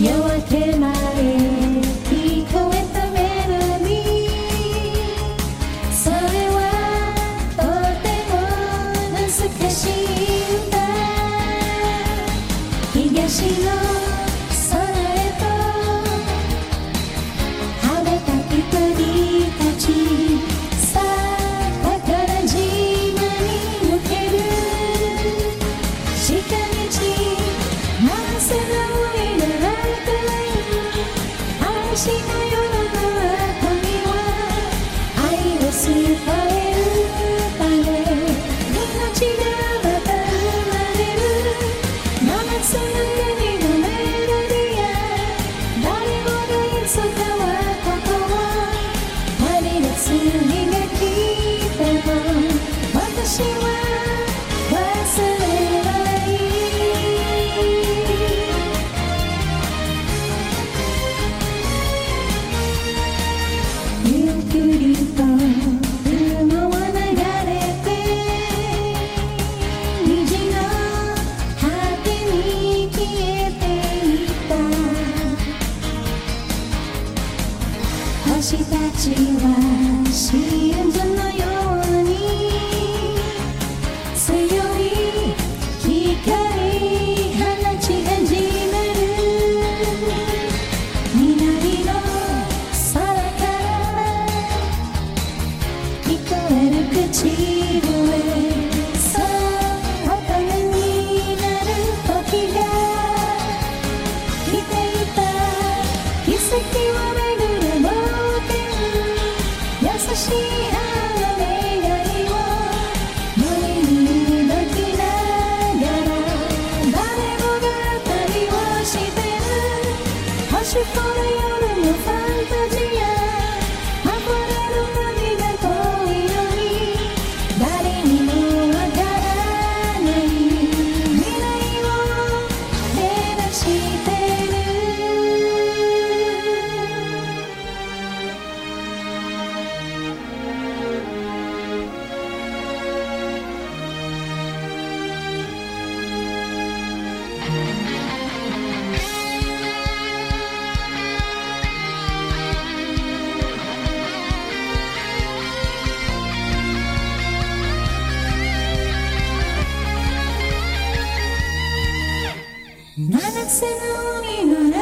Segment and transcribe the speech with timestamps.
[0.00, 1.20] 夜明けまで
[2.10, 3.50] 聞こえたメロ
[3.84, 5.90] ディー。
[5.92, 6.14] それ
[6.50, 6.58] は
[7.56, 7.62] と
[8.02, 8.34] ても
[9.28, 10.01] 懐かしい。
[78.42, 79.46] 私たちは
[80.10, 81.46] CM のよ
[81.78, 82.10] うに
[84.16, 84.26] 強
[84.80, 84.90] い
[85.78, 85.86] 光
[87.38, 87.40] 放
[87.78, 88.34] ち始
[88.66, 89.06] める
[91.14, 91.90] 南の
[92.92, 93.46] 空か
[93.94, 94.26] ら
[96.02, 97.51] 聞こえる口
[120.84, 121.31] before
[162.98, 164.81] 流つの海の中